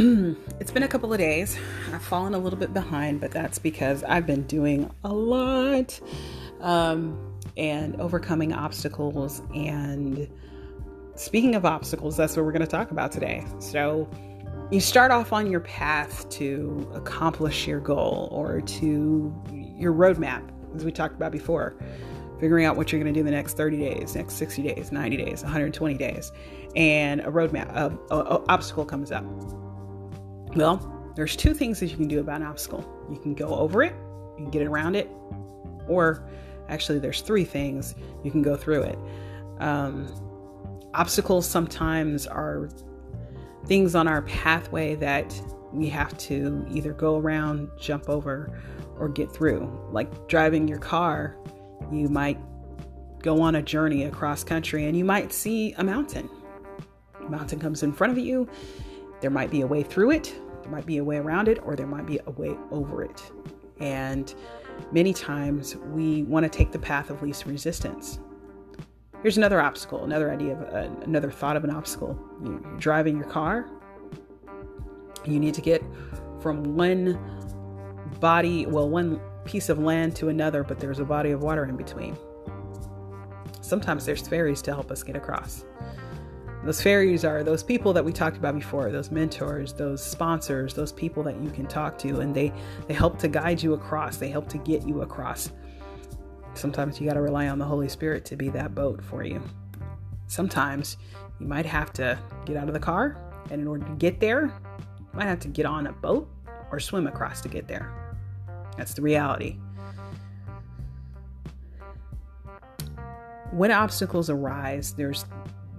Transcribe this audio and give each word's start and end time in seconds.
it's 0.60 0.70
been 0.70 0.84
a 0.84 0.88
couple 0.88 1.12
of 1.12 1.18
days. 1.18 1.58
I've 1.92 2.02
fallen 2.02 2.32
a 2.32 2.38
little 2.38 2.58
bit 2.58 2.72
behind, 2.72 3.20
but 3.20 3.32
that's 3.32 3.58
because 3.58 4.02
I've 4.04 4.26
been 4.26 4.44
doing 4.44 4.90
a 5.04 5.12
lot 5.12 6.00
um, 6.60 7.36
and 7.58 8.00
overcoming 8.00 8.54
obstacles. 8.54 9.42
And 9.54 10.26
speaking 11.16 11.54
of 11.54 11.66
obstacles, 11.66 12.16
that's 12.16 12.34
what 12.34 12.46
we're 12.46 12.52
going 12.52 12.62
to 12.62 12.66
talk 12.66 12.92
about 12.92 13.12
today. 13.12 13.44
So, 13.58 14.08
you 14.70 14.80
start 14.80 15.10
off 15.10 15.34
on 15.34 15.50
your 15.50 15.60
path 15.60 16.26
to 16.30 16.90
accomplish 16.94 17.66
your 17.66 17.80
goal 17.80 18.28
or 18.30 18.60
to 18.60 19.34
your 19.52 19.92
roadmap, 19.92 20.48
as 20.76 20.84
we 20.84 20.92
talked 20.92 21.16
about 21.16 21.32
before, 21.32 21.74
figuring 22.38 22.64
out 22.64 22.76
what 22.76 22.90
you're 22.90 23.02
going 23.02 23.12
to 23.12 23.20
do 23.20 23.24
the 23.24 23.32
next 23.32 23.56
30 23.56 23.76
days, 23.76 24.14
next 24.14 24.34
60 24.34 24.62
days, 24.62 24.92
90 24.92 25.16
days, 25.16 25.42
120 25.42 25.94
days, 25.94 26.32
and 26.74 27.20
a 27.20 27.24
roadmap, 27.24 27.68
a, 27.74 28.14
a, 28.14 28.18
a 28.18 28.44
obstacle 28.48 28.86
comes 28.86 29.10
up. 29.12 29.24
Well, 30.54 31.12
there's 31.16 31.36
two 31.36 31.54
things 31.54 31.80
that 31.80 31.86
you 31.86 31.96
can 31.96 32.08
do 32.08 32.20
about 32.20 32.40
an 32.40 32.46
obstacle. 32.46 32.84
You 33.10 33.18
can 33.18 33.34
go 33.34 33.54
over 33.54 33.82
it, 33.82 33.94
you 34.38 34.44
can 34.44 34.50
get 34.50 34.66
around 34.66 34.96
it, 34.96 35.08
or 35.88 36.28
actually, 36.68 36.98
there's 36.98 37.20
three 37.20 37.44
things 37.44 37.94
you 38.22 38.30
can 38.30 38.42
go 38.42 38.56
through 38.56 38.82
it. 38.82 38.98
Um, 39.58 40.06
obstacles 40.94 41.46
sometimes 41.46 42.26
are 42.26 42.68
things 43.66 43.94
on 43.94 44.08
our 44.08 44.22
pathway 44.22 44.94
that 44.96 45.40
we 45.72 45.88
have 45.88 46.16
to 46.18 46.66
either 46.70 46.92
go 46.92 47.18
around, 47.18 47.70
jump 47.78 48.08
over, 48.08 48.58
or 48.98 49.08
get 49.08 49.30
through. 49.30 49.70
Like 49.92 50.28
driving 50.28 50.66
your 50.66 50.78
car, 50.78 51.36
you 51.92 52.08
might 52.08 52.38
go 53.22 53.40
on 53.40 53.54
a 53.54 53.62
journey 53.62 54.04
across 54.04 54.42
country 54.42 54.86
and 54.86 54.96
you 54.96 55.04
might 55.04 55.32
see 55.32 55.72
a 55.74 55.84
mountain. 55.84 56.28
Mountain 57.28 57.60
comes 57.60 57.82
in 57.82 57.92
front 57.92 58.12
of 58.12 58.18
you. 58.18 58.48
There 59.20 59.30
might 59.30 59.50
be 59.50 59.60
a 59.60 59.66
way 59.66 59.82
through 59.82 60.12
it, 60.12 60.34
there 60.62 60.70
might 60.70 60.86
be 60.86 60.98
a 60.98 61.04
way 61.04 61.16
around 61.16 61.48
it, 61.48 61.58
or 61.64 61.76
there 61.76 61.86
might 61.86 62.06
be 62.06 62.18
a 62.26 62.30
way 62.30 62.56
over 62.70 63.02
it. 63.02 63.22
And 63.80 64.34
many 64.92 65.12
times 65.12 65.76
we 65.76 66.22
want 66.24 66.44
to 66.44 66.50
take 66.50 66.72
the 66.72 66.78
path 66.78 67.10
of 67.10 67.22
least 67.22 67.46
resistance. 67.46 68.18
Here's 69.22 69.36
another 69.36 69.60
obstacle, 69.60 70.04
another 70.04 70.30
idea 70.30 70.54
of 70.54 70.74
uh, 70.74 71.04
another 71.04 71.30
thought 71.30 71.56
of 71.56 71.64
an 71.64 71.70
obstacle. 71.70 72.18
You're 72.42 72.58
driving 72.78 73.16
your 73.16 73.26
car. 73.26 73.68
You 75.26 75.38
need 75.38 75.52
to 75.54 75.60
get 75.60 75.82
from 76.40 76.74
one 76.74 77.18
body, 78.18 78.64
well, 78.66 78.88
one 78.88 79.20
piece 79.44 79.68
of 79.68 79.78
land 79.78 80.16
to 80.16 80.28
another, 80.28 80.62
but 80.62 80.80
there's 80.80 81.00
a 81.00 81.04
body 81.04 81.32
of 81.32 81.42
water 81.42 81.64
in 81.64 81.76
between. 81.76 82.16
Sometimes 83.60 84.06
there's 84.06 84.26
ferries 84.26 84.62
to 84.62 84.72
help 84.72 84.90
us 84.90 85.02
get 85.02 85.16
across. 85.16 85.64
Those 86.62 86.82
ferries 86.82 87.24
are 87.24 87.42
those 87.42 87.62
people 87.62 87.94
that 87.94 88.04
we 88.04 88.12
talked 88.12 88.36
about 88.36 88.54
before, 88.54 88.90
those 88.92 89.10
mentors, 89.10 89.72
those 89.72 90.04
sponsors, 90.04 90.74
those 90.74 90.92
people 90.92 91.22
that 91.22 91.40
you 91.40 91.48
can 91.50 91.66
talk 91.66 91.96
to, 91.98 92.20
and 92.20 92.34
they, 92.34 92.52
they 92.86 92.92
help 92.92 93.18
to 93.20 93.28
guide 93.28 93.62
you 93.62 93.72
across, 93.72 94.18
they 94.18 94.28
help 94.28 94.46
to 94.50 94.58
get 94.58 94.86
you 94.86 95.00
across. 95.00 95.52
Sometimes 96.52 97.00
you 97.00 97.06
got 97.06 97.14
to 97.14 97.22
rely 97.22 97.48
on 97.48 97.58
the 97.58 97.64
Holy 97.64 97.88
Spirit 97.88 98.26
to 98.26 98.36
be 98.36 98.50
that 98.50 98.74
boat 98.74 99.02
for 99.02 99.24
you. 99.24 99.40
Sometimes 100.26 100.98
you 101.38 101.46
might 101.46 101.64
have 101.64 101.94
to 101.94 102.18
get 102.44 102.58
out 102.58 102.68
of 102.68 102.74
the 102.74 102.80
car, 102.80 103.16
and 103.50 103.62
in 103.62 103.66
order 103.66 103.86
to 103.86 103.92
get 103.92 104.20
there, 104.20 104.52
you 104.98 105.06
might 105.14 105.24
have 105.24 105.40
to 105.40 105.48
get 105.48 105.64
on 105.64 105.86
a 105.86 105.92
boat 105.92 106.28
or 106.70 106.78
swim 106.78 107.06
across 107.06 107.40
to 107.40 107.48
get 107.48 107.68
there. 107.68 107.90
That's 108.76 108.92
the 108.92 109.02
reality. 109.02 109.56
When 113.50 113.72
obstacles 113.72 114.28
arise, 114.28 114.92
there's 114.92 115.24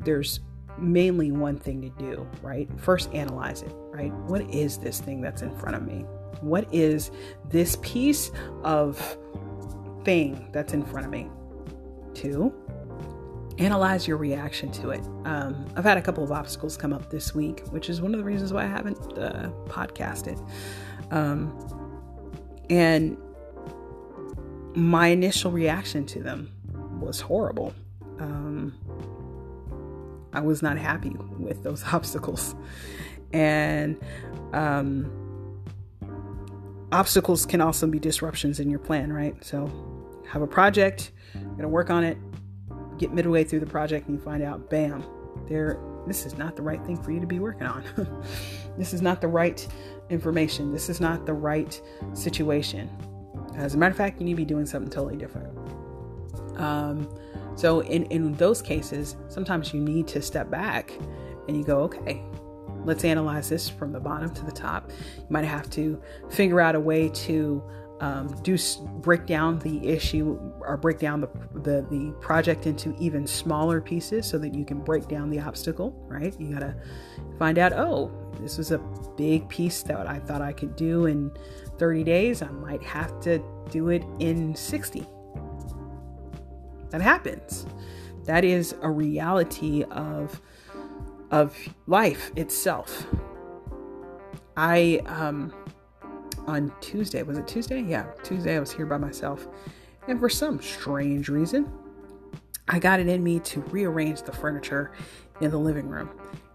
there's 0.04 0.40
mainly 0.82 1.32
one 1.32 1.58
thing 1.58 1.82
to 1.82 1.90
do, 1.90 2.28
right? 2.42 2.70
First 2.78 3.14
analyze 3.14 3.62
it, 3.62 3.72
right? 3.92 4.14
What 4.14 4.42
is 4.54 4.78
this 4.78 5.00
thing 5.00 5.22
that's 5.22 5.42
in 5.42 5.56
front 5.58 5.76
of 5.76 5.84
me? 5.84 6.06
What 6.42 6.74
is 6.74 7.12
this 7.50 7.78
piece 7.82 8.32
of 8.64 9.18
thing 10.04 10.50
that's 10.52 10.74
in 10.74 10.84
front 10.86 11.06
of 11.06 11.12
me. 11.12 11.30
Two, 12.14 12.54
analyze 13.58 14.08
your 14.08 14.18
reaction 14.18 14.72
to 14.74 14.90
it. 14.90 15.02
Um, 15.26 15.66
I've 15.76 15.84
had 15.84 15.98
a 15.98 16.02
couple 16.02 16.24
of 16.24 16.32
obstacles 16.32 16.78
come 16.78 16.94
up 16.94 17.10
this 17.10 17.34
week, 17.34 17.62
which 17.70 17.90
is 17.90 18.02
one 18.02 18.14
of 18.14 18.20
the 18.20 18.24
reasons 18.24 18.52
why 18.54 18.64
I 18.64 18.68
haven't 18.68 18.98
uh, 19.18 19.52
podcasted. 19.68 20.40
Um, 21.12 21.56
and 22.70 23.18
my 24.76 25.08
initial 25.08 25.52
reaction 25.52 26.06
to 26.08 26.22
them 26.22 26.52
was 27.00 27.20
horrible. 27.20 27.74
Um, 28.20 28.74
I 30.34 30.42
was 30.42 30.62
not 30.62 30.78
happy 30.78 31.16
with 31.38 31.64
those 31.64 31.84
obstacles. 31.94 32.56
And 33.34 34.00
um, 34.54 35.10
obstacles 36.92 37.46
can 37.46 37.62
also 37.62 37.88
be 37.88 38.00
disruptions 38.00 38.60
in 38.60 38.70
your 38.70 38.80
plan, 38.80 39.12
right? 39.14 39.36
So 39.44 39.72
have 40.28 40.42
a 40.42 40.48
project, 40.48 41.12
you're 41.34 41.44
gonna 41.56 41.70
work 41.70 41.90
on 41.90 42.04
it, 42.04 42.18
get 42.98 43.14
midway 43.14 43.44
through 43.44 43.62
the 43.62 43.66
project, 43.66 44.08
and 44.08 44.18
you 44.18 44.24
find 44.24 44.44
out, 44.44 44.70
bam, 44.70 45.04
there 45.48 45.80
this 46.08 46.26
is 46.26 46.38
not 46.38 46.56
the 46.56 46.62
right 46.62 46.84
thing 46.86 47.02
for 47.02 47.12
you 47.12 47.20
to 47.20 47.28
be 47.28 47.40
working 47.40 47.68
on. 47.68 47.84
this 48.78 48.94
is 48.94 49.02
not 49.02 49.22
the 49.22 49.28
right 49.28 49.66
information. 50.10 50.74
This 50.74 50.90
is 50.90 51.00
not 51.00 51.26
the 51.26 51.34
right 51.34 51.80
situation. 52.14 52.90
As 53.56 53.76
a 53.76 53.78
matter 53.78 53.92
of 53.92 53.98
fact, 53.98 54.20
you 54.20 54.26
need 54.26 54.34
to 54.34 54.38
be 54.38 54.46
doing 54.46 54.66
something 54.66 54.92
totally 54.92 55.18
different. 55.18 55.56
Um, 56.58 57.08
so 57.56 57.82
in, 57.82 58.06
in 58.06 58.34
those 58.34 58.62
cases, 58.62 59.18
sometimes 59.28 59.74
you 59.74 59.80
need 59.80 60.08
to 60.10 60.22
step 60.22 60.50
back 60.50 60.94
and 61.48 61.58
you 61.58 61.64
go, 61.64 61.80
okay, 61.82 62.24
let's 62.86 63.04
analyze 63.04 63.50
this 63.50 63.70
from 63.70 63.92
the 63.92 64.00
bottom 64.00 64.34
to 64.34 64.46
the 64.46 64.52
top. 64.52 64.92
You 65.18 65.28
might 65.30 65.46
have 65.46 65.70
to 65.72 66.02
figure 66.30 66.62
out 66.62 66.76
a 66.76 66.80
way 66.80 67.10
to 67.10 67.64
um, 68.00 68.36
do 68.42 68.58
break 69.02 69.28
down 69.28 69.60
the 69.60 69.88
issue 69.88 70.40
or 70.62 70.76
break 70.76 70.98
down 70.98 71.22
the, 71.22 71.30
the 71.54 71.86
the 71.92 72.12
project 72.20 72.66
into 72.66 72.96
even 73.00 73.28
smaller 73.28 73.80
pieces 73.80 74.26
so 74.26 74.40
that 74.40 74.56
you 74.56 74.66
can 74.66 74.80
break 74.80 75.08
down 75.08 75.30
the 75.30 75.40
obstacle 75.40 75.94
right? 76.08 76.36
You 76.40 76.52
gotta 76.52 76.76
find 77.38 77.60
out 77.60 77.74
oh 77.74 78.12
this 78.42 78.58
was 78.58 78.72
a 78.72 78.80
big 79.18 79.48
piece 79.50 79.84
that 79.84 80.08
i 80.08 80.18
thought 80.18 80.42
i 80.42 80.52
could 80.52 80.76
do 80.76 81.06
in 81.06 81.32
30 81.78 82.04
days. 82.04 82.42
I 82.42 82.50
might 82.50 82.84
have 82.84 83.20
to 83.22 83.40
do 83.70 83.90
it 83.90 84.04
in 84.20 84.56
60 84.56 85.06
that 86.92 87.02
happens 87.02 87.66
that 88.26 88.46
is 88.46 88.76
a 88.82 88.90
reality 88.90 89.84
of 89.92 90.40
of 91.32 91.58
life 91.88 92.32
itself 92.36 93.08
i 94.56 95.02
um 95.08 95.52
on 96.48 96.72
Tuesday. 96.82 97.24
Was 97.24 97.38
it 97.38 97.48
Tuesday? 97.48 97.82
Yeah, 97.82 98.06
Tuesday 98.24 98.56
I 98.56 98.60
was 98.60 98.72
here 98.72 98.86
by 98.86 98.98
myself. 98.98 99.48
And 100.08 100.20
for 100.20 100.30
some 100.30 100.62
strange 100.62 101.30
reason, 101.30 101.72
I 102.68 102.80
got 102.80 103.00
it 103.00 103.08
in 103.08 103.24
me 103.24 103.40
to 103.40 103.62
rearrange 103.62 104.24
the 104.24 104.32
furniture 104.32 104.92
in 105.40 105.52
the 105.52 105.58
living 105.58 105.88
room. 105.88 106.10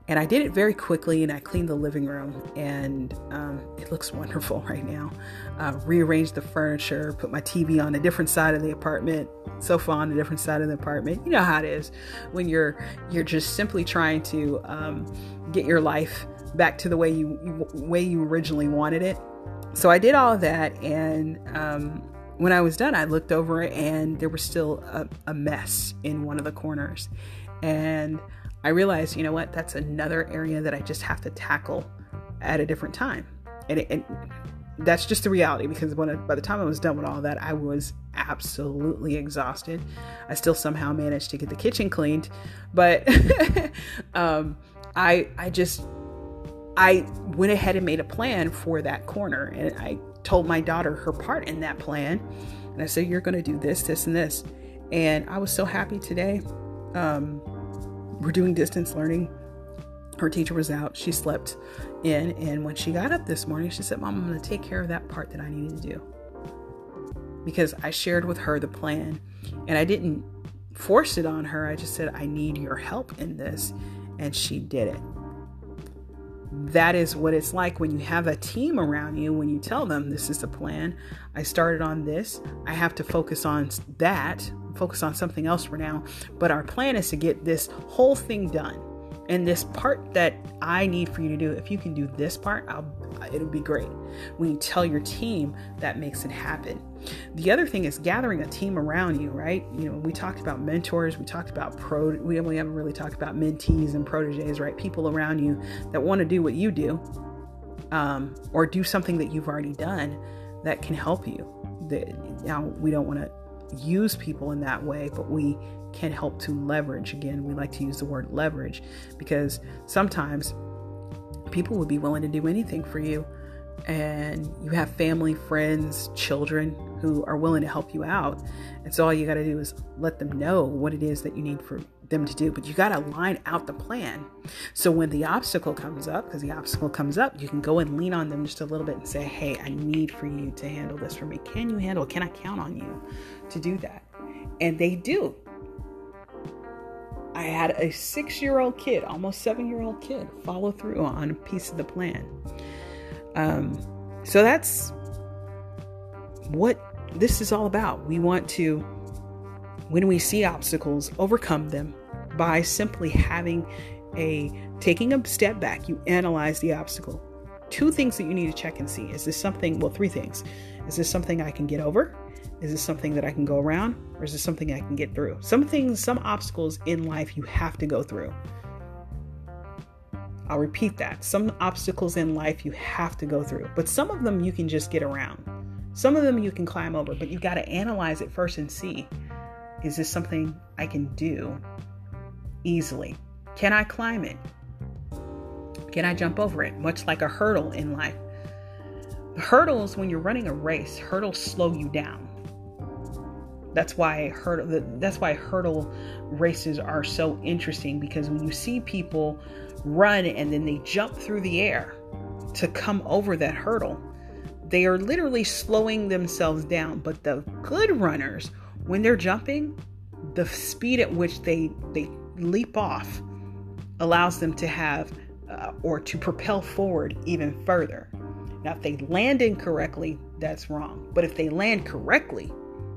And 0.08 0.18
I 0.18 0.26
did 0.26 0.42
it 0.42 0.52
very 0.52 0.74
quickly 0.74 1.22
and 1.22 1.32
I 1.32 1.40
cleaned 1.40 1.68
the 1.68 1.74
living 1.74 2.06
room 2.06 2.40
and 2.54 3.12
um, 3.30 3.60
it 3.78 3.90
looks 3.90 4.12
wonderful 4.12 4.60
right 4.68 4.84
now. 4.84 5.10
Uh, 5.58 5.78
rearranged 5.84 6.34
the 6.34 6.42
furniture, 6.42 7.12
put 7.18 7.30
my 7.30 7.40
TV 7.40 7.84
on 7.84 7.94
a 7.94 7.98
different 7.98 8.28
side 8.28 8.54
of 8.54 8.62
the 8.62 8.70
apartment, 8.70 9.28
sofa 9.58 9.90
on 9.90 10.12
a 10.12 10.14
different 10.14 10.40
side 10.40 10.60
of 10.60 10.68
the 10.68 10.74
apartment. 10.74 11.24
You 11.24 11.32
know 11.32 11.42
how 11.42 11.58
it 11.58 11.64
is 11.64 11.92
when 12.32 12.48
you're 12.48 12.84
you're 13.10 13.24
just 13.24 13.54
simply 13.54 13.84
trying 13.84 14.22
to 14.24 14.60
um, 14.64 15.12
get 15.52 15.64
your 15.64 15.80
life 15.80 16.26
back 16.54 16.78
to 16.78 16.88
the 16.88 16.96
way 16.96 17.10
you 17.10 17.66
way 17.74 18.00
you 18.00 18.22
originally 18.22 18.68
wanted 18.68 19.02
it 19.02 19.18
so 19.76 19.90
I 19.90 19.98
did 19.98 20.14
all 20.14 20.32
of 20.32 20.40
that, 20.40 20.82
and 20.82 21.38
um, 21.54 22.02
when 22.38 22.50
I 22.50 22.62
was 22.62 22.78
done, 22.78 22.94
I 22.94 23.04
looked 23.04 23.30
over 23.30 23.62
and 23.62 24.18
there 24.18 24.30
was 24.30 24.42
still 24.42 24.82
a, 24.90 25.06
a 25.26 25.34
mess 25.34 25.92
in 26.02 26.22
one 26.24 26.38
of 26.38 26.44
the 26.44 26.52
corners. 26.52 27.10
And 27.62 28.18
I 28.66 28.70
realized, 28.70 29.16
you 29.16 29.22
know 29.22 29.30
what, 29.30 29.52
that's 29.52 29.76
another 29.76 30.28
area 30.28 30.60
that 30.60 30.74
I 30.74 30.80
just 30.80 31.00
have 31.02 31.20
to 31.20 31.30
tackle 31.30 31.88
at 32.40 32.58
a 32.58 32.66
different 32.66 32.92
time. 32.92 33.24
And, 33.68 33.78
it, 33.78 33.86
and 33.90 34.04
that's 34.80 35.06
just 35.06 35.22
the 35.22 35.30
reality 35.30 35.68
because 35.68 35.94
when 35.94 36.10
I, 36.10 36.14
by 36.16 36.34
the 36.34 36.40
time 36.40 36.60
I 36.60 36.64
was 36.64 36.80
done 36.80 36.96
with 36.96 37.06
all 37.06 37.22
that, 37.22 37.40
I 37.40 37.52
was 37.52 37.92
absolutely 38.14 39.14
exhausted. 39.14 39.80
I 40.28 40.34
still 40.34 40.52
somehow 40.52 40.92
managed 40.92 41.30
to 41.30 41.38
get 41.38 41.48
the 41.48 41.54
kitchen 41.54 41.88
cleaned, 41.88 42.28
but 42.74 43.08
um, 44.14 44.56
I 44.96 45.28
I 45.38 45.48
just 45.48 45.82
I 46.76 47.06
went 47.36 47.52
ahead 47.52 47.76
and 47.76 47.86
made 47.86 48.00
a 48.00 48.04
plan 48.04 48.50
for 48.50 48.82
that 48.82 49.06
corner. 49.06 49.44
And 49.54 49.78
I 49.78 49.96
told 50.24 50.48
my 50.48 50.60
daughter 50.60 50.96
her 50.96 51.12
part 51.12 51.48
in 51.48 51.60
that 51.60 51.78
plan. 51.78 52.20
And 52.72 52.82
I 52.82 52.86
said, 52.86 53.06
You're 53.06 53.20
going 53.20 53.36
to 53.36 53.42
do 53.42 53.60
this, 53.60 53.82
this, 53.82 54.08
and 54.08 54.16
this. 54.16 54.42
And 54.90 55.30
I 55.30 55.38
was 55.38 55.52
so 55.52 55.64
happy 55.64 56.00
today. 56.00 56.42
Um, 56.94 57.40
we're 58.20 58.32
doing 58.32 58.54
distance 58.54 58.94
learning. 58.94 59.30
Her 60.18 60.30
teacher 60.30 60.54
was 60.54 60.70
out. 60.70 60.96
She 60.96 61.12
slept 61.12 61.56
in. 62.02 62.32
And 62.32 62.64
when 62.64 62.74
she 62.74 62.92
got 62.92 63.12
up 63.12 63.26
this 63.26 63.46
morning, 63.46 63.70
she 63.70 63.82
said, 63.82 64.00
Mom, 64.00 64.14
I'm 64.16 64.26
going 64.26 64.40
to 64.40 64.48
take 64.48 64.62
care 64.62 64.80
of 64.80 64.88
that 64.88 65.08
part 65.08 65.30
that 65.30 65.40
I 65.40 65.50
needed 65.50 65.82
to 65.82 65.88
do. 65.88 66.02
Because 67.44 67.74
I 67.82 67.90
shared 67.90 68.24
with 68.24 68.38
her 68.38 68.58
the 68.58 68.68
plan 68.68 69.20
and 69.68 69.76
I 69.76 69.84
didn't 69.84 70.24
force 70.72 71.18
it 71.18 71.26
on 71.26 71.44
her. 71.44 71.68
I 71.68 71.76
just 71.76 71.94
said, 71.94 72.14
I 72.14 72.26
need 72.26 72.58
your 72.58 72.76
help 72.76 73.20
in 73.20 73.36
this. 73.36 73.72
And 74.18 74.34
she 74.34 74.58
did 74.58 74.88
it. 74.88 75.00
That 76.64 76.94
is 76.94 77.14
what 77.14 77.34
it's 77.34 77.52
like 77.52 77.80
when 77.80 77.90
you 77.90 77.98
have 77.98 78.26
a 78.26 78.36
team 78.36 78.80
around 78.80 79.16
you 79.16 79.32
when 79.32 79.48
you 79.48 79.58
tell 79.58 79.86
them 79.86 80.10
this 80.10 80.30
is 80.30 80.38
the 80.38 80.48
plan. 80.48 80.96
I 81.34 81.42
started 81.42 81.82
on 81.82 82.04
this. 82.04 82.40
I 82.66 82.72
have 82.72 82.94
to 82.96 83.04
focus 83.04 83.44
on 83.44 83.70
that 83.98 84.50
focus 84.76 85.02
on 85.02 85.14
something 85.14 85.46
else 85.46 85.64
for 85.64 85.78
now 85.78 86.04
but 86.38 86.50
our 86.50 86.62
plan 86.62 86.96
is 86.96 87.08
to 87.08 87.16
get 87.16 87.44
this 87.44 87.68
whole 87.86 88.14
thing 88.14 88.48
done 88.48 88.78
and 89.28 89.46
this 89.46 89.64
part 89.64 90.12
that 90.14 90.34
I 90.62 90.86
need 90.86 91.08
for 91.08 91.22
you 91.22 91.28
to 91.28 91.36
do, 91.36 91.50
if 91.52 91.70
you 91.70 91.78
can 91.78 91.94
do 91.94 92.06
this 92.06 92.36
part, 92.36 92.64
I'll, 92.68 92.86
it'll 93.32 93.48
be 93.48 93.60
great. 93.60 93.88
When 94.36 94.50
you 94.50 94.56
tell 94.56 94.84
your 94.84 95.00
team, 95.00 95.56
that 95.78 95.98
makes 95.98 96.24
it 96.24 96.30
happen. 96.30 96.80
The 97.34 97.50
other 97.50 97.66
thing 97.66 97.84
is 97.84 97.98
gathering 97.98 98.42
a 98.42 98.46
team 98.46 98.78
around 98.78 99.20
you, 99.20 99.30
right? 99.30 99.64
You 99.76 99.90
know, 99.90 99.98
we 99.98 100.12
talked 100.12 100.40
about 100.40 100.60
mentors, 100.60 101.18
we 101.18 101.24
talked 101.24 101.50
about 101.50 101.76
pro, 101.76 102.10
we, 102.10 102.36
haven't 102.36 102.74
really 102.74 102.92
talked 102.92 103.14
about 103.14 103.36
mentees 103.36 103.94
and 103.94 104.06
proteges, 104.06 104.60
right? 104.60 104.76
People 104.76 105.08
around 105.08 105.38
you 105.38 105.60
that 105.92 106.00
want 106.00 106.20
to 106.20 106.24
do 106.24 106.42
what 106.42 106.54
you 106.54 106.70
do 106.70 107.00
um, 107.92 108.34
or 108.52 108.66
do 108.66 108.82
something 108.82 109.18
that 109.18 109.32
you've 109.32 109.48
already 109.48 109.72
done 109.72 110.18
that 110.64 110.82
can 110.82 110.94
help 110.94 111.26
you. 111.26 111.52
Now, 112.44 112.62
we 112.62 112.90
don't 112.90 113.06
want 113.06 113.20
to 113.20 113.30
use 113.76 114.16
people 114.16 114.52
in 114.52 114.60
that 114.60 114.82
way, 114.82 115.10
but 115.14 115.30
we 115.30 115.56
can 115.96 116.12
help 116.12 116.38
to 116.42 116.52
leverage. 116.52 117.14
Again, 117.14 117.42
we 117.44 117.54
like 117.54 117.72
to 117.72 117.84
use 117.84 117.98
the 117.98 118.04
word 118.04 118.28
leverage 118.30 118.82
because 119.18 119.60
sometimes 119.86 120.54
people 121.50 121.78
would 121.78 121.88
be 121.88 121.98
willing 121.98 122.22
to 122.22 122.28
do 122.28 122.46
anything 122.46 122.84
for 122.84 122.98
you. 122.98 123.26
And 123.86 124.50
you 124.62 124.70
have 124.70 124.90
family, 124.90 125.34
friends, 125.34 126.10
children 126.14 126.74
who 127.00 127.24
are 127.24 127.36
willing 127.36 127.62
to 127.62 127.68
help 127.68 127.94
you 127.94 128.04
out. 128.04 128.42
And 128.84 128.94
so 128.94 129.04
all 129.04 129.14
you 129.14 129.26
got 129.26 129.34
to 129.34 129.44
do 129.44 129.58
is 129.58 129.74
let 129.98 130.18
them 130.18 130.32
know 130.32 130.64
what 130.64 130.92
it 130.92 131.02
is 131.02 131.22
that 131.22 131.36
you 131.36 131.42
need 131.42 131.62
for 131.62 131.80
them 132.08 132.24
to 132.24 132.34
do. 132.34 132.50
But 132.50 132.66
you 132.66 132.74
got 132.74 132.88
to 132.90 132.98
line 132.98 133.38
out 133.46 133.66
the 133.66 133.72
plan. 133.72 134.24
So 134.74 134.90
when 134.90 135.10
the 135.10 135.24
obstacle 135.24 135.74
comes 135.74 136.08
up, 136.08 136.26
because 136.26 136.42
the 136.42 136.50
obstacle 136.50 136.88
comes 136.88 137.16
up, 137.16 137.40
you 137.40 137.48
can 137.48 137.60
go 137.60 137.78
and 137.78 137.96
lean 137.96 138.12
on 138.12 138.28
them 138.28 138.44
just 138.44 138.60
a 138.60 138.64
little 138.64 138.86
bit 138.86 138.96
and 138.96 139.08
say, 139.08 139.22
Hey, 139.22 139.56
I 139.62 139.68
need 139.70 140.10
for 140.10 140.26
you 140.26 140.50
to 140.56 140.68
handle 140.68 140.96
this 140.96 141.14
for 141.14 141.26
me. 141.26 141.38
Can 141.44 141.70
you 141.70 141.76
handle 141.76 142.04
it? 142.04 142.10
Can 142.10 142.22
I 142.22 142.28
count 142.28 142.60
on 142.60 142.76
you 142.76 143.02
to 143.50 143.60
do 143.60 143.76
that? 143.78 144.02
And 144.60 144.78
they 144.78 144.96
do. 144.96 145.34
I 147.36 147.42
had 147.42 147.72
a 147.72 147.90
six 147.90 148.40
year 148.40 148.60
old 148.60 148.78
kid, 148.78 149.04
almost 149.04 149.42
seven 149.42 149.68
year 149.68 149.82
old 149.82 150.00
kid, 150.00 150.26
follow 150.42 150.72
through 150.72 151.04
on 151.04 151.32
a 151.32 151.34
piece 151.34 151.70
of 151.70 151.76
the 151.76 151.84
plan. 151.84 152.26
Um, 153.34 153.78
so 154.24 154.42
that's 154.42 154.90
what 156.48 156.80
this 157.14 157.42
is 157.42 157.52
all 157.52 157.66
about. 157.66 158.06
We 158.06 158.18
want 158.18 158.48
to, 158.50 158.78
when 159.90 160.06
we 160.06 160.18
see 160.18 160.44
obstacles, 160.44 161.12
overcome 161.18 161.68
them 161.68 161.94
by 162.38 162.62
simply 162.62 163.10
having 163.10 163.66
a 164.16 164.50
taking 164.80 165.12
a 165.12 165.26
step 165.26 165.60
back. 165.60 165.90
You 165.90 166.00
analyze 166.06 166.60
the 166.60 166.72
obstacle. 166.72 167.20
Two 167.68 167.92
things 167.92 168.16
that 168.16 168.24
you 168.24 168.32
need 168.32 168.46
to 168.46 168.54
check 168.54 168.80
and 168.80 168.88
see 168.88 169.10
is 169.10 169.26
this 169.26 169.36
something, 169.36 169.78
well, 169.78 169.90
three 169.90 170.08
things. 170.08 170.42
Is 170.88 170.96
this 170.96 171.10
something 171.10 171.42
I 171.42 171.50
can 171.50 171.66
get 171.66 171.80
over? 171.80 172.16
Is 172.60 172.72
this 172.72 172.82
something 172.82 173.14
that 173.14 173.24
I 173.24 173.30
can 173.30 173.44
go 173.44 173.58
around 173.58 173.96
or 174.16 174.24
is 174.24 174.32
this 174.32 174.42
something 174.42 174.72
I 174.72 174.80
can 174.80 174.96
get 174.96 175.14
through? 175.14 175.38
Some 175.40 175.66
things, 175.66 176.00
some 176.00 176.18
obstacles 176.18 176.78
in 176.86 177.04
life 177.04 177.36
you 177.36 177.42
have 177.44 177.76
to 177.78 177.86
go 177.86 178.02
through. 178.02 178.32
I'll 180.48 180.58
repeat 180.58 180.96
that. 180.98 181.24
Some 181.24 181.52
obstacles 181.60 182.16
in 182.16 182.34
life 182.34 182.64
you 182.64 182.72
have 182.72 183.16
to 183.18 183.26
go 183.26 183.42
through, 183.42 183.68
but 183.74 183.88
some 183.88 184.10
of 184.10 184.22
them 184.22 184.40
you 184.40 184.52
can 184.52 184.68
just 184.68 184.90
get 184.90 185.02
around. 185.02 185.42
Some 185.92 186.14
of 186.14 186.22
them 186.22 186.38
you 186.38 186.52
can 186.52 186.66
climb 186.66 186.94
over, 186.94 187.14
but 187.14 187.28
you 187.28 187.38
got 187.38 187.54
to 187.54 187.68
analyze 187.68 188.20
it 188.20 188.30
first 188.30 188.58
and 188.58 188.70
see 188.70 189.08
is 189.82 189.96
this 189.96 190.08
something 190.08 190.58
I 190.78 190.86
can 190.86 191.06
do 191.14 191.60
easily? 192.64 193.14
Can 193.56 193.72
I 193.72 193.84
climb 193.84 194.24
it? 194.24 194.36
Can 195.92 196.04
I 196.04 196.14
jump 196.14 196.38
over 196.38 196.62
it? 196.62 196.76
Much 196.78 197.06
like 197.06 197.22
a 197.22 197.28
hurdle 197.28 197.72
in 197.72 197.92
life. 197.92 198.16
Hurdles, 199.36 199.96
when 199.96 200.10
you're 200.10 200.20
running 200.20 200.48
a 200.48 200.52
race, 200.52 200.98
hurdles 200.98 201.38
slow 201.38 201.72
you 201.72 201.88
down. 201.88 202.26
That's 203.76 203.98
why 203.98 204.30
hurdle 204.30 204.82
that's 204.98 205.20
why 205.20 205.34
hurdle 205.34 205.92
races 206.30 206.78
are 206.78 207.04
so 207.04 207.38
interesting 207.44 208.00
because 208.00 208.30
when 208.30 208.42
you 208.42 208.50
see 208.50 208.80
people 208.80 209.38
run 209.84 210.24
and 210.24 210.50
then 210.50 210.64
they 210.64 210.80
jump 210.82 211.14
through 211.14 211.42
the 211.42 211.60
air 211.60 211.94
to 212.54 212.68
come 212.68 213.02
over 213.04 213.36
that 213.36 213.54
hurdle, 213.54 214.00
they 214.70 214.86
are 214.86 214.96
literally 214.96 215.44
slowing 215.44 216.08
themselves 216.08 216.64
down. 216.64 217.00
But 217.00 217.22
the 217.22 217.44
good 217.62 218.00
runners, 218.00 218.50
when 218.86 219.02
they're 219.02 219.14
jumping, 219.14 219.78
the 220.32 220.46
speed 220.46 220.98
at 220.98 221.12
which 221.12 221.42
they 221.42 221.70
they 221.92 222.08
leap 222.38 222.78
off 222.78 223.20
allows 224.00 224.40
them 224.40 224.54
to 224.54 224.66
have 224.66 225.12
uh, 225.50 225.72
or 225.82 226.00
to 226.00 226.16
propel 226.16 226.62
forward 226.62 227.14
even 227.26 227.62
further. 227.66 228.08
Now, 228.64 228.72
if 228.72 228.80
they 228.80 228.96
land 228.96 229.42
incorrectly, 229.42 230.18
that's 230.38 230.70
wrong. 230.70 231.10
But 231.12 231.24
if 231.24 231.36
they 231.36 231.50
land 231.50 231.84
correctly, 231.84 232.50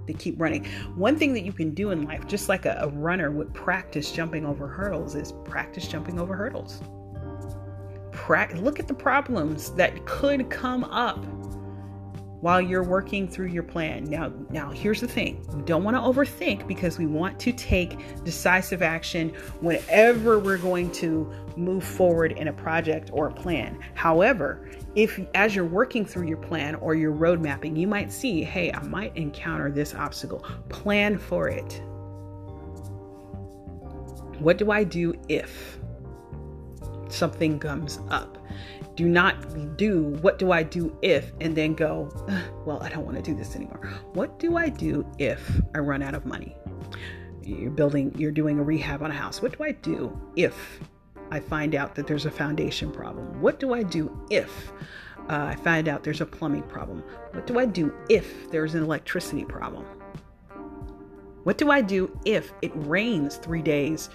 to 0.10 0.14
keep 0.14 0.40
running. 0.40 0.66
One 0.96 1.18
thing 1.18 1.34
that 1.34 1.44
you 1.44 1.54
can 1.54 1.74
do 1.74 1.92
in 1.92 2.04
life, 2.04 2.28
just 2.28 2.50
like 2.50 2.66
a, 2.66 2.78
a 2.82 2.90
runner 2.90 3.32
would 3.32 3.54
practice 3.54 4.12
jumping 4.12 4.46
over 4.46 4.68
hurdles, 4.68 5.16
is 5.16 5.34
practice 5.46 5.88
jumping 5.88 6.20
over 6.20 6.36
hurdles. 6.36 6.82
Pra- 8.12 8.54
look 8.56 8.80
at 8.80 8.88
the 8.88 8.94
problems 8.94 9.72
that 9.72 10.06
could 10.06 10.50
come 10.50 10.84
up 10.84 11.24
while 12.42 12.62
you're 12.62 12.84
working 12.84 13.28
through 13.28 13.48
your 13.48 13.64
plan. 13.64 14.06
Now, 14.06 14.32
now 14.50 14.72
here's 14.72 15.02
the 15.02 15.08
thing. 15.08 15.46
We 15.54 15.62
don't 15.64 15.84
want 15.84 15.98
to 15.98 16.02
overthink 16.02 16.68
because 16.68 16.98
we 16.98 17.06
want 17.06 17.40
to 17.42 17.52
take 17.52 17.98
decisive 18.24 18.82
action 18.82 19.30
whenever 19.60 20.40
we're 20.40 20.58
going 20.58 20.92
to 20.94 21.32
move 21.58 21.84
forward 21.84 22.32
in 22.34 22.48
a 22.48 22.54
project 22.54 23.10
or 23.14 23.28
a 23.28 23.34
plan. 23.34 23.78
However, 23.94 24.70
if 24.96 25.20
as 25.36 25.56
you're 25.56 25.66
working 25.66 26.06
through 26.06 26.28
your 26.28 26.38
plan 26.38 26.76
or 26.76 26.96
your 26.96 27.12
road 27.12 27.42
mapping, 27.42 27.76
you 27.76 27.88
might 27.88 28.12
see, 28.12 28.44
hey, 28.44 28.72
I 28.72 28.82
might 28.84 29.16
encounter 29.18 29.70
this 29.70 29.94
obstacle. 29.94 30.46
Plan 30.70 31.18
for 31.18 31.50
it. 31.50 31.82
What 34.40 34.58
do 34.58 34.72
I 34.72 34.86
do 34.86 35.14
if 35.28 35.78
something 37.10 37.60
comes 37.60 38.00
up? 38.10 38.39
Do 39.00 39.08
not 39.08 39.78
do 39.78 40.10
what 40.22 40.38
do 40.38 40.52
I 40.52 40.62
do 40.62 40.94
if 41.02 41.32
and 41.40 41.56
then 41.56 41.74
go, 41.74 42.10
well, 42.66 42.84
I 42.84 42.90
don't 42.90 43.06
want 43.06 43.16
to 43.16 43.24
do 43.24 43.34
this 43.34 43.56
anymore. 43.56 43.80
What 44.12 44.40
do 44.40 44.58
I 44.58 44.68
do 44.68 45.10
if 45.18 45.62
I 45.74 45.80
run 45.80 46.04
out 46.04 46.16
of 46.16 46.26
money? 46.26 46.54
You're 47.42 47.72
building, 47.72 48.14
you're 48.18 48.34
doing 48.34 48.60
a 48.60 48.62
rehab 48.62 49.02
on 49.02 49.10
a 49.10 49.14
house. 49.14 49.42
What 49.42 49.58
do 49.58 49.64
I 49.64 49.72
do 49.72 50.20
if 50.36 50.82
I 51.32 51.40
find 51.40 51.76
out 51.76 51.96
that 51.96 52.08
there's 52.08 52.26
a 52.26 52.32
foundation 52.32 52.92
problem? 52.92 53.40
What 53.40 53.58
do 53.58 53.74
I 53.74 53.84
do 53.84 54.12
if 54.30 54.74
uh, 55.30 55.46
I 55.46 55.56
find 55.56 55.88
out 55.88 56.04
there's 56.04 56.20
a 56.20 56.26
plumbing 56.26 56.64
problem? 56.64 57.02
What 57.32 57.48
do 57.48 57.58
I 57.58 57.66
do 57.66 57.94
if 58.10 58.52
there's 58.52 58.76
an 58.76 58.84
electricity 58.84 59.46
problem? 59.46 59.86
What 61.46 61.58
do 61.58 61.72
I 61.72 61.80
do 61.80 62.20
if 62.26 62.52
it 62.62 62.74
rains 62.76 63.38
three 63.38 63.62
days 63.62 64.10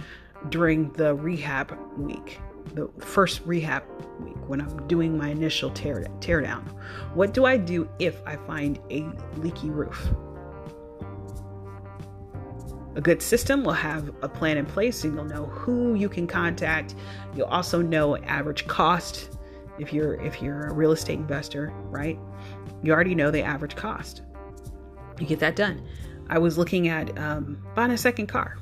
during 0.50 0.92
the 0.92 1.14
rehab 1.14 1.74
week? 1.96 2.38
The 2.74 2.88
first 2.98 3.42
rehab 3.44 3.84
week 4.20 4.36
when 4.48 4.60
I'm 4.60 4.86
doing 4.88 5.16
my 5.16 5.28
initial 5.28 5.70
tear, 5.70 6.06
tear 6.20 6.40
down? 6.40 6.64
What 7.14 7.34
do 7.34 7.44
I 7.44 7.56
do 7.56 7.88
if 7.98 8.20
I 8.26 8.36
find 8.36 8.78
a 8.90 9.06
leaky 9.38 9.70
roof? 9.70 10.08
A 12.96 13.00
good 13.00 13.20
system 13.20 13.64
will 13.64 13.72
have 13.72 14.08
a 14.22 14.28
plan 14.28 14.56
in 14.56 14.66
place 14.66 15.02
and 15.04 15.14
you'll 15.14 15.24
know 15.24 15.46
who 15.46 15.94
you 15.94 16.08
can 16.08 16.26
contact. 16.26 16.94
You'll 17.34 17.46
also 17.46 17.82
know 17.82 18.16
average 18.18 18.66
cost 18.68 19.36
if 19.78 19.92
you're 19.92 20.14
if 20.22 20.40
you're 20.40 20.68
a 20.68 20.72
real 20.72 20.92
estate 20.92 21.18
investor, 21.18 21.72
right? 21.90 22.18
You 22.82 22.92
already 22.92 23.16
know 23.16 23.32
the 23.32 23.42
average 23.42 23.74
cost. 23.74 24.22
You 25.18 25.26
get 25.26 25.40
that 25.40 25.56
done. 25.56 25.82
I 26.28 26.38
was 26.38 26.56
looking 26.56 26.88
at 26.88 27.18
um, 27.18 27.62
buying 27.74 27.90
a 27.90 27.98
second 27.98 28.28
car, 28.28 28.58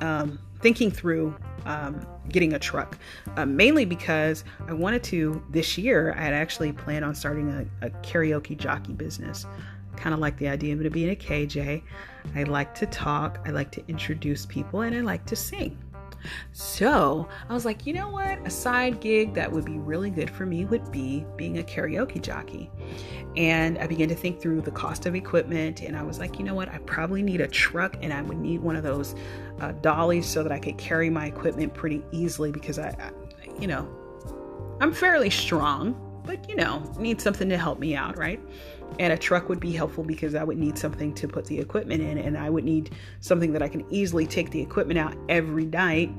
um, 0.00 0.38
thinking 0.60 0.90
through 0.90 1.34
um, 1.64 2.04
getting 2.28 2.54
a 2.54 2.58
truck, 2.58 2.98
uh, 3.36 3.46
mainly 3.46 3.84
because 3.84 4.44
I 4.66 4.72
wanted 4.72 5.02
to 5.04 5.42
this 5.50 5.78
year. 5.78 6.14
I 6.16 6.22
had 6.22 6.34
actually 6.34 6.72
planned 6.72 7.04
on 7.04 7.14
starting 7.14 7.50
a, 7.50 7.86
a 7.86 7.90
karaoke 8.02 8.56
jockey 8.56 8.92
business. 8.92 9.46
Kind 9.96 10.12
of 10.12 10.20
like 10.20 10.36
the 10.36 10.48
idea 10.48 10.74
of 10.74 10.84
it 10.84 10.92
being 10.92 11.10
a 11.10 11.16
KJ. 11.16 11.82
I 12.34 12.42
like 12.42 12.74
to 12.74 12.86
talk, 12.86 13.38
I 13.46 13.50
like 13.50 13.70
to 13.72 13.82
introduce 13.88 14.44
people, 14.44 14.82
and 14.82 14.94
I 14.94 15.00
like 15.00 15.24
to 15.26 15.36
sing. 15.36 15.78
So 16.52 17.28
I 17.48 17.54
was 17.54 17.64
like, 17.64 17.86
you 17.86 17.92
know 17.92 18.08
what? 18.08 18.38
A 18.46 18.50
side 18.50 19.00
gig 19.00 19.34
that 19.34 19.50
would 19.50 19.64
be 19.64 19.78
really 19.78 20.10
good 20.10 20.30
for 20.30 20.46
me 20.46 20.64
would 20.64 20.90
be 20.90 21.24
being 21.36 21.58
a 21.58 21.62
karaoke 21.62 22.20
jockey. 22.20 22.70
And 23.36 23.78
I 23.78 23.86
began 23.86 24.08
to 24.08 24.14
think 24.14 24.40
through 24.40 24.62
the 24.62 24.70
cost 24.70 25.04
of 25.06 25.14
equipment, 25.14 25.82
and 25.82 25.96
I 25.96 26.02
was 26.02 26.18
like, 26.18 26.38
you 26.38 26.44
know 26.44 26.54
what? 26.54 26.70
I 26.70 26.78
probably 26.78 27.22
need 27.22 27.40
a 27.40 27.48
truck, 27.48 27.96
and 28.00 28.12
I 28.12 28.22
would 28.22 28.38
need 28.38 28.60
one 28.60 28.76
of 28.76 28.82
those 28.82 29.14
uh, 29.60 29.72
dollies 29.72 30.26
so 30.26 30.42
that 30.42 30.52
I 30.52 30.58
could 30.58 30.78
carry 30.78 31.10
my 31.10 31.26
equipment 31.26 31.74
pretty 31.74 32.02
easily 32.12 32.50
because 32.50 32.78
I, 32.78 32.88
I, 32.88 33.10
you 33.60 33.66
know, 33.66 33.88
I'm 34.80 34.92
fairly 34.92 35.30
strong, 35.30 36.22
but 36.24 36.48
you 36.48 36.56
know, 36.56 36.82
need 36.98 37.20
something 37.20 37.48
to 37.48 37.58
help 37.58 37.78
me 37.78 37.94
out, 37.94 38.16
right? 38.16 38.40
And 38.98 39.12
a 39.12 39.18
truck 39.18 39.48
would 39.48 39.60
be 39.60 39.72
helpful 39.72 40.04
because 40.04 40.34
I 40.34 40.42
would 40.42 40.56
need 40.56 40.78
something 40.78 41.12
to 41.14 41.28
put 41.28 41.44
the 41.44 41.58
equipment 41.58 42.02
in, 42.02 42.18
and 42.18 42.38
I 42.38 42.48
would 42.48 42.64
need 42.64 42.94
something 43.20 43.52
that 43.52 43.62
I 43.62 43.68
can 43.68 43.84
easily 43.92 44.26
take 44.26 44.50
the 44.50 44.60
equipment 44.60 44.98
out 44.98 45.14
every 45.28 45.66
night 45.66 46.10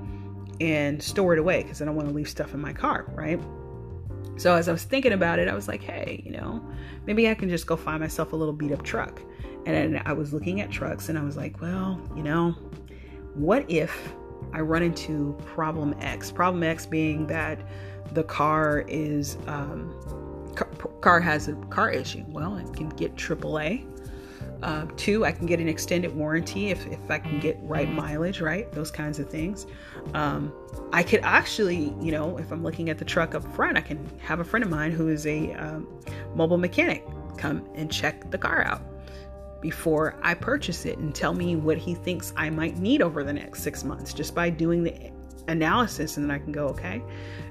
and 0.59 1.01
store 1.01 1.33
it 1.33 1.39
away 1.39 1.63
because 1.63 1.81
I 1.81 1.85
don't 1.85 1.95
want 1.95 2.07
to 2.07 2.13
leave 2.13 2.29
stuff 2.29 2.53
in 2.53 2.59
my 2.59 2.73
car, 2.73 3.05
right? 3.15 3.39
So 4.37 4.53
as 4.53 4.69
I 4.69 4.71
was 4.71 4.83
thinking 4.83 5.13
about 5.13 5.39
it, 5.39 5.47
I 5.47 5.55
was 5.55 5.67
like, 5.67 5.81
hey, 5.81 6.21
you 6.23 6.31
know, 6.31 6.63
maybe 7.05 7.27
I 7.29 7.33
can 7.33 7.49
just 7.49 7.65
go 7.65 7.75
find 7.75 7.99
myself 7.99 8.33
a 8.33 8.35
little 8.35 8.53
beat 8.53 8.71
up 8.71 8.83
truck. 8.83 9.19
And 9.65 10.01
I 10.05 10.13
was 10.13 10.31
looking 10.31 10.61
at 10.61 10.69
trucks 10.69 11.09
and 11.09 11.17
I 11.17 11.23
was 11.23 11.35
like, 11.35 11.59
well, 11.59 11.99
you 12.15 12.23
know, 12.23 12.51
what 13.33 13.69
if 13.69 14.13
I 14.53 14.61
run 14.61 14.83
into 14.83 15.35
problem 15.45 15.95
X? 15.99 16.31
Problem 16.31 16.63
X 16.63 16.85
being 16.85 17.27
that 17.27 17.59
the 18.13 18.23
car 18.23 18.85
is 18.87 19.37
um, 19.47 19.93
car, 20.77 21.19
has 21.19 21.47
a 21.47 21.53
car 21.69 21.89
issue. 21.91 22.23
Well, 22.29 22.55
I 22.55 22.63
can 22.75 22.89
get 22.89 23.15
AAA. 23.15 23.85
Uh, 24.63 24.87
two, 24.95 25.23
I 25.23 25.31
can 25.31 25.45
get 25.45 25.59
an 25.59 25.67
extended 25.67 26.15
warranty 26.15 26.69
if, 26.69 26.85
if 26.87 27.11
I 27.11 27.19
can 27.19 27.39
get 27.39 27.59
right 27.61 27.89
mileage, 27.89 28.41
right? 28.41 28.71
Those 28.71 28.89
kinds 28.89 29.19
of 29.19 29.29
things. 29.29 29.67
Um, 30.15 30.51
I 30.91 31.03
could 31.03 31.19
actually, 31.21 31.93
you 32.01 32.11
know, 32.11 32.37
if 32.37 32.51
I'm 32.51 32.63
looking 32.63 32.89
at 32.89 32.97
the 32.97 33.05
truck 33.05 33.35
up 33.35 33.43
front, 33.55 33.77
I 33.77 33.81
can 33.81 34.09
have 34.19 34.39
a 34.39 34.43
friend 34.43 34.63
of 34.63 34.71
mine 34.71 34.91
who 34.91 35.09
is 35.09 35.27
a 35.27 35.53
um, 35.53 35.87
mobile 36.33 36.57
mechanic 36.57 37.05
come 37.37 37.67
and 37.75 37.91
check 37.91 38.31
the 38.31 38.37
car 38.37 38.63
out 38.63 38.81
before 39.61 40.15
I 40.21 40.33
purchase 40.33 40.85
it 40.85 40.97
and 40.97 41.13
tell 41.13 41.33
me 41.33 41.55
what 41.55 41.77
he 41.77 41.95
thinks 41.95 42.33
I 42.35 42.49
might 42.49 42.77
need 42.77 43.01
over 43.01 43.23
the 43.23 43.33
next 43.33 43.61
six 43.61 43.83
months 43.83 44.13
just 44.13 44.35
by 44.35 44.49
doing 44.49 44.83
the 44.83 45.11
analysis. 45.47 46.17
And 46.17 46.29
then 46.29 46.35
I 46.35 46.39
can 46.39 46.51
go, 46.51 46.67
okay, 46.67 47.01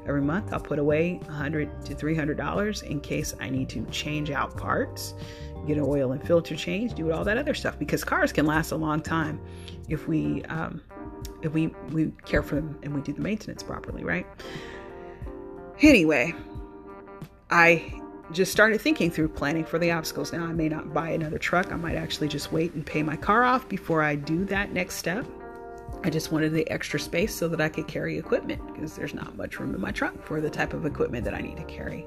every 0.06 0.22
month 0.22 0.52
I'll 0.52 0.60
put 0.60 0.78
away 0.78 1.20
100 1.24 1.84
to 1.86 1.94
$300 1.94 2.82
in 2.82 3.00
case 3.00 3.34
I 3.40 3.48
need 3.48 3.68
to 3.70 3.84
change 3.86 4.30
out 4.30 4.56
parts, 4.56 5.14
get 5.66 5.76
an 5.76 5.84
oil 5.86 6.12
and 6.12 6.24
filter 6.26 6.56
change, 6.56 6.94
do 6.94 7.12
all 7.12 7.24
that 7.24 7.38
other 7.38 7.54
stuff 7.54 7.78
because 7.78 8.04
cars 8.04 8.32
can 8.32 8.46
last 8.46 8.72
a 8.72 8.76
long 8.76 9.00
time 9.00 9.40
if 9.88 10.08
we, 10.08 10.42
um, 10.44 10.82
if 11.42 11.52
we, 11.52 11.68
we 11.90 12.12
care 12.24 12.42
for 12.42 12.56
them 12.56 12.78
and 12.82 12.94
we 12.94 13.00
do 13.00 13.12
the 13.12 13.20
maintenance 13.20 13.62
properly, 13.62 14.04
right? 14.04 14.26
Anyway, 15.82 16.34
I 17.50 18.00
just 18.32 18.50
started 18.50 18.80
thinking 18.80 19.10
through 19.10 19.28
planning 19.28 19.64
for 19.64 19.78
the 19.78 19.90
obstacles. 19.90 20.32
Now, 20.32 20.44
I 20.44 20.52
may 20.52 20.68
not 20.68 20.92
buy 20.92 21.10
another 21.10 21.38
truck. 21.38 21.72
I 21.72 21.76
might 21.76 21.96
actually 21.96 22.28
just 22.28 22.52
wait 22.52 22.74
and 22.74 22.84
pay 22.84 23.02
my 23.02 23.16
car 23.16 23.44
off 23.44 23.68
before 23.68 24.02
I 24.02 24.16
do 24.16 24.44
that 24.46 24.72
next 24.72 24.96
step. 24.96 25.26
I 26.04 26.10
just 26.10 26.30
wanted 26.30 26.52
the 26.52 26.68
extra 26.70 27.00
space 27.00 27.34
so 27.34 27.48
that 27.48 27.60
I 27.60 27.68
could 27.68 27.88
carry 27.88 28.18
equipment 28.18 28.64
because 28.72 28.94
there's 28.94 29.14
not 29.14 29.36
much 29.36 29.58
room 29.58 29.74
in 29.74 29.80
my 29.80 29.90
trunk 29.90 30.22
for 30.22 30.40
the 30.40 30.50
type 30.50 30.72
of 30.72 30.86
equipment 30.86 31.24
that 31.24 31.34
I 31.34 31.40
need 31.40 31.56
to 31.56 31.64
carry. 31.64 32.06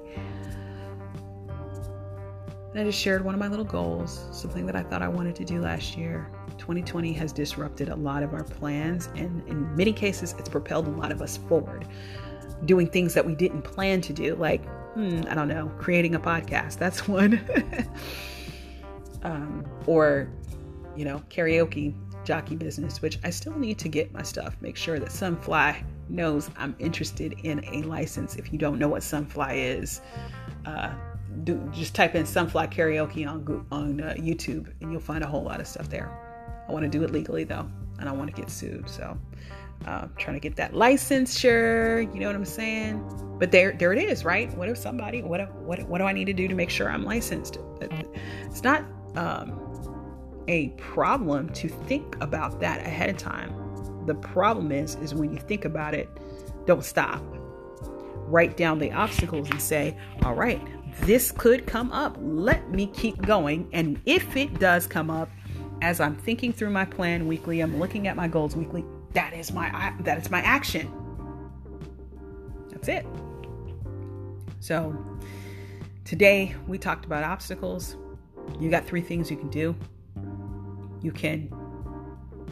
I 2.76 2.84
just 2.84 3.00
shared 3.00 3.26
one 3.26 3.34
of 3.34 3.40
my 3.40 3.48
little 3.48 3.66
goals, 3.66 4.28
something 4.32 4.66
that 4.68 4.76
I 4.76 4.84
thought 4.84 5.02
I 5.02 5.08
wanted 5.08 5.36
to 5.38 5.46
do 5.46 5.60
last 5.60 5.98
year. 5.98 6.30
2020 6.60 7.12
has 7.14 7.34
disrupted 7.34 7.90
a 7.90 7.96
lot 7.96 8.22
of 8.22 8.34
our 8.34 8.44
plans, 8.44 9.10
and 9.16 9.46
in 9.48 9.76
many 9.76 9.92
cases, 9.92 10.36
it's 10.38 10.48
propelled 10.48 10.88
a 10.88 10.92
lot 10.92 11.12
of 11.12 11.22
us 11.22 11.38
forward, 11.38 11.88
doing 12.66 12.88
things 12.88 13.14
that 13.16 13.26
we 13.26 13.34
didn't 13.34 13.64
plan 13.64 14.02
to 14.02 14.14
do, 14.14 14.36
like 14.36 14.64
hmm, 14.94 15.22
I 15.30 15.36
don't 15.36 15.48
know, 15.48 15.72
creating 15.78 16.16
a 16.16 16.20
podcast. 16.20 16.78
That's 16.78 17.08
one. 17.08 17.40
um, 19.24 19.66
or, 19.86 20.30
you 20.96 21.06
know, 21.06 21.24
karaoke 21.30 21.94
jockey 22.30 22.56
business, 22.56 23.02
which 23.02 23.18
I 23.24 23.32
still 23.32 23.58
need 23.58 23.80
to 23.80 23.90
get 23.90 24.14
my 24.14 24.22
stuff. 24.22 24.56
Make 24.62 24.76
sure 24.76 25.00
that 25.00 25.10
Sunfly 25.10 25.84
knows 26.10 26.52
I'm 26.58 26.76
interested 26.78 27.34
in 27.42 27.66
a 27.66 27.82
license. 27.82 28.36
If 28.36 28.54
you 28.54 28.60
don't 28.60 28.78
know 28.78 28.88
what 28.88 29.02
Sunfly 29.02 29.54
is, 29.56 30.02
uh, 30.64 30.94
do, 31.44 31.58
just 31.74 31.96
type 31.96 32.14
in 32.14 32.26
Sunfly 32.26 32.72
karaoke 32.72 33.28
on 33.28 33.66
on 33.72 34.00
uh, 34.00 34.14
YouTube, 34.16 34.72
and 34.80 34.92
you'll 34.92 35.02
find 35.02 35.24
a 35.24 35.28
whole 35.28 35.42
lot 35.42 35.60
of 35.60 35.66
stuff 35.66 35.90
there. 35.90 36.08
I 36.68 36.72
want 36.72 36.84
to 36.84 36.90
do 36.90 37.04
it 37.04 37.10
legally 37.10 37.46
though, 37.46 37.68
and 37.98 38.08
I 38.08 38.12
want 38.12 38.30
to 38.30 38.40
get 38.40 38.52
sued. 38.52 38.88
So 38.88 39.18
uh, 39.88 40.08
trying 40.20 40.36
to 40.36 40.40
get 40.40 40.56
that 40.58 40.74
licensure. 40.74 42.14
You 42.14 42.20
know 42.20 42.28
what 42.28 42.36
I'm 42.36 42.46
saying? 42.46 43.04
But 43.40 43.50
there, 43.50 43.72
there 43.72 43.92
it 43.92 44.04
is, 44.04 44.24
right? 44.24 44.56
What 44.56 44.70
if 44.70 44.78
somebody? 44.78 45.24
What, 45.24 45.52
what, 45.64 45.82
what 45.90 45.98
do 45.98 46.04
I 46.04 46.14
need 46.14 46.26
to 46.26 46.34
do 46.34 46.48
to 46.48 46.54
make 46.54 46.70
sure 46.70 46.92
I'm 46.92 47.06
licensed? 47.06 47.58
It's 47.82 48.64
not 48.64 48.86
um, 49.16 49.69
a 50.50 50.70
problem 50.78 51.48
to 51.54 51.70
think 51.70 52.18
about 52.22 52.60
that 52.60 52.80
ahead 52.82 53.12
of 53.12 53.18
time. 53.18 53.54
The 54.08 54.16
problem 54.16 54.72
is, 54.72 54.96
is 54.96 55.14
when 55.14 55.32
you 55.32 55.40
think 55.40 55.64
about 55.64 55.94
it, 55.94 56.10
don't 56.66 56.84
stop. 56.84 57.22
Write 58.26 58.58
down 58.58 58.80
the 58.80 58.92
obstacles 58.92 59.50
and 59.52 59.62
say, 59.62 59.96
all 60.24 60.34
right, 60.34 60.60
this 61.02 61.32
could 61.32 61.68
come 61.68 61.92
up. 61.92 62.18
Let 62.20 62.72
me 62.72 62.88
keep 62.88 63.22
going. 63.22 63.70
And 63.74 64.02
if 64.08 64.36
it 64.36 64.60
does 64.60 64.88
come 64.88 65.12
up, 65.12 65.30
as 65.82 66.00
I'm 66.00 66.16
thinking 66.16 66.52
through 66.52 66.72
my 66.72 66.84
plan 66.84 67.28
weekly, 67.28 67.62
I'm 67.62 67.80
looking 67.80 68.08
at 68.08 68.16
my 68.16 68.28
goals 68.28 68.56
weekly, 68.56 68.84
that 69.14 69.34
is 69.34 69.52
my 69.52 69.94
that 70.02 70.18
is 70.18 70.30
my 70.30 70.42
action. 70.42 70.92
That's 72.70 72.88
it. 72.88 73.06
So 74.60 74.98
today 76.06 76.56
we 76.68 76.78
talked 76.78 77.06
about 77.06 77.24
obstacles. 77.24 77.96
You 78.60 78.70
got 78.70 78.86
three 78.86 79.02
things 79.02 79.32
you 79.32 79.38
can 79.38 79.50
do. 79.50 79.76
You 81.02 81.12
can 81.12 81.50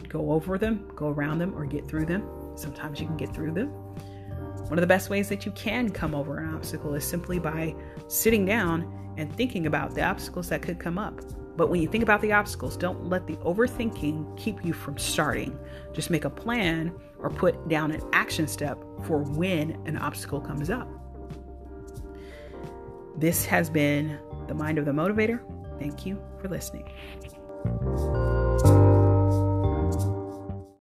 go 0.08 0.32
over 0.32 0.58
them, 0.58 0.90
go 0.94 1.08
around 1.08 1.38
them, 1.38 1.54
or 1.54 1.64
get 1.66 1.86
through 1.88 2.06
them. 2.06 2.28
Sometimes 2.56 3.00
you 3.00 3.06
can 3.06 3.16
get 3.16 3.34
through 3.34 3.52
them. 3.52 3.68
One 3.68 4.78
of 4.78 4.80
the 4.80 4.86
best 4.86 5.10
ways 5.10 5.28
that 5.28 5.46
you 5.46 5.52
can 5.52 5.90
come 5.90 6.14
over 6.14 6.38
an 6.38 6.54
obstacle 6.54 6.94
is 6.94 7.04
simply 7.04 7.38
by 7.38 7.74
sitting 8.06 8.44
down 8.44 9.14
and 9.16 9.34
thinking 9.34 9.66
about 9.66 9.94
the 9.94 10.02
obstacles 10.02 10.48
that 10.48 10.62
could 10.62 10.78
come 10.78 10.98
up. 10.98 11.20
But 11.56 11.70
when 11.70 11.82
you 11.82 11.88
think 11.88 12.04
about 12.04 12.20
the 12.20 12.32
obstacles, 12.32 12.76
don't 12.76 13.06
let 13.06 13.26
the 13.26 13.34
overthinking 13.36 14.36
keep 14.36 14.64
you 14.64 14.72
from 14.72 14.96
starting. 14.96 15.58
Just 15.92 16.08
make 16.08 16.24
a 16.24 16.30
plan 16.30 16.92
or 17.18 17.30
put 17.30 17.68
down 17.68 17.90
an 17.90 18.00
action 18.12 18.46
step 18.46 18.78
for 19.04 19.22
when 19.22 19.72
an 19.86 19.96
obstacle 19.98 20.40
comes 20.40 20.70
up. 20.70 20.88
This 23.16 23.44
has 23.46 23.68
been 23.68 24.18
the 24.46 24.54
Mind 24.54 24.78
of 24.78 24.84
the 24.84 24.92
Motivator. 24.92 25.40
Thank 25.80 26.06
you 26.06 26.22
for 26.40 26.48
listening. 26.48 26.88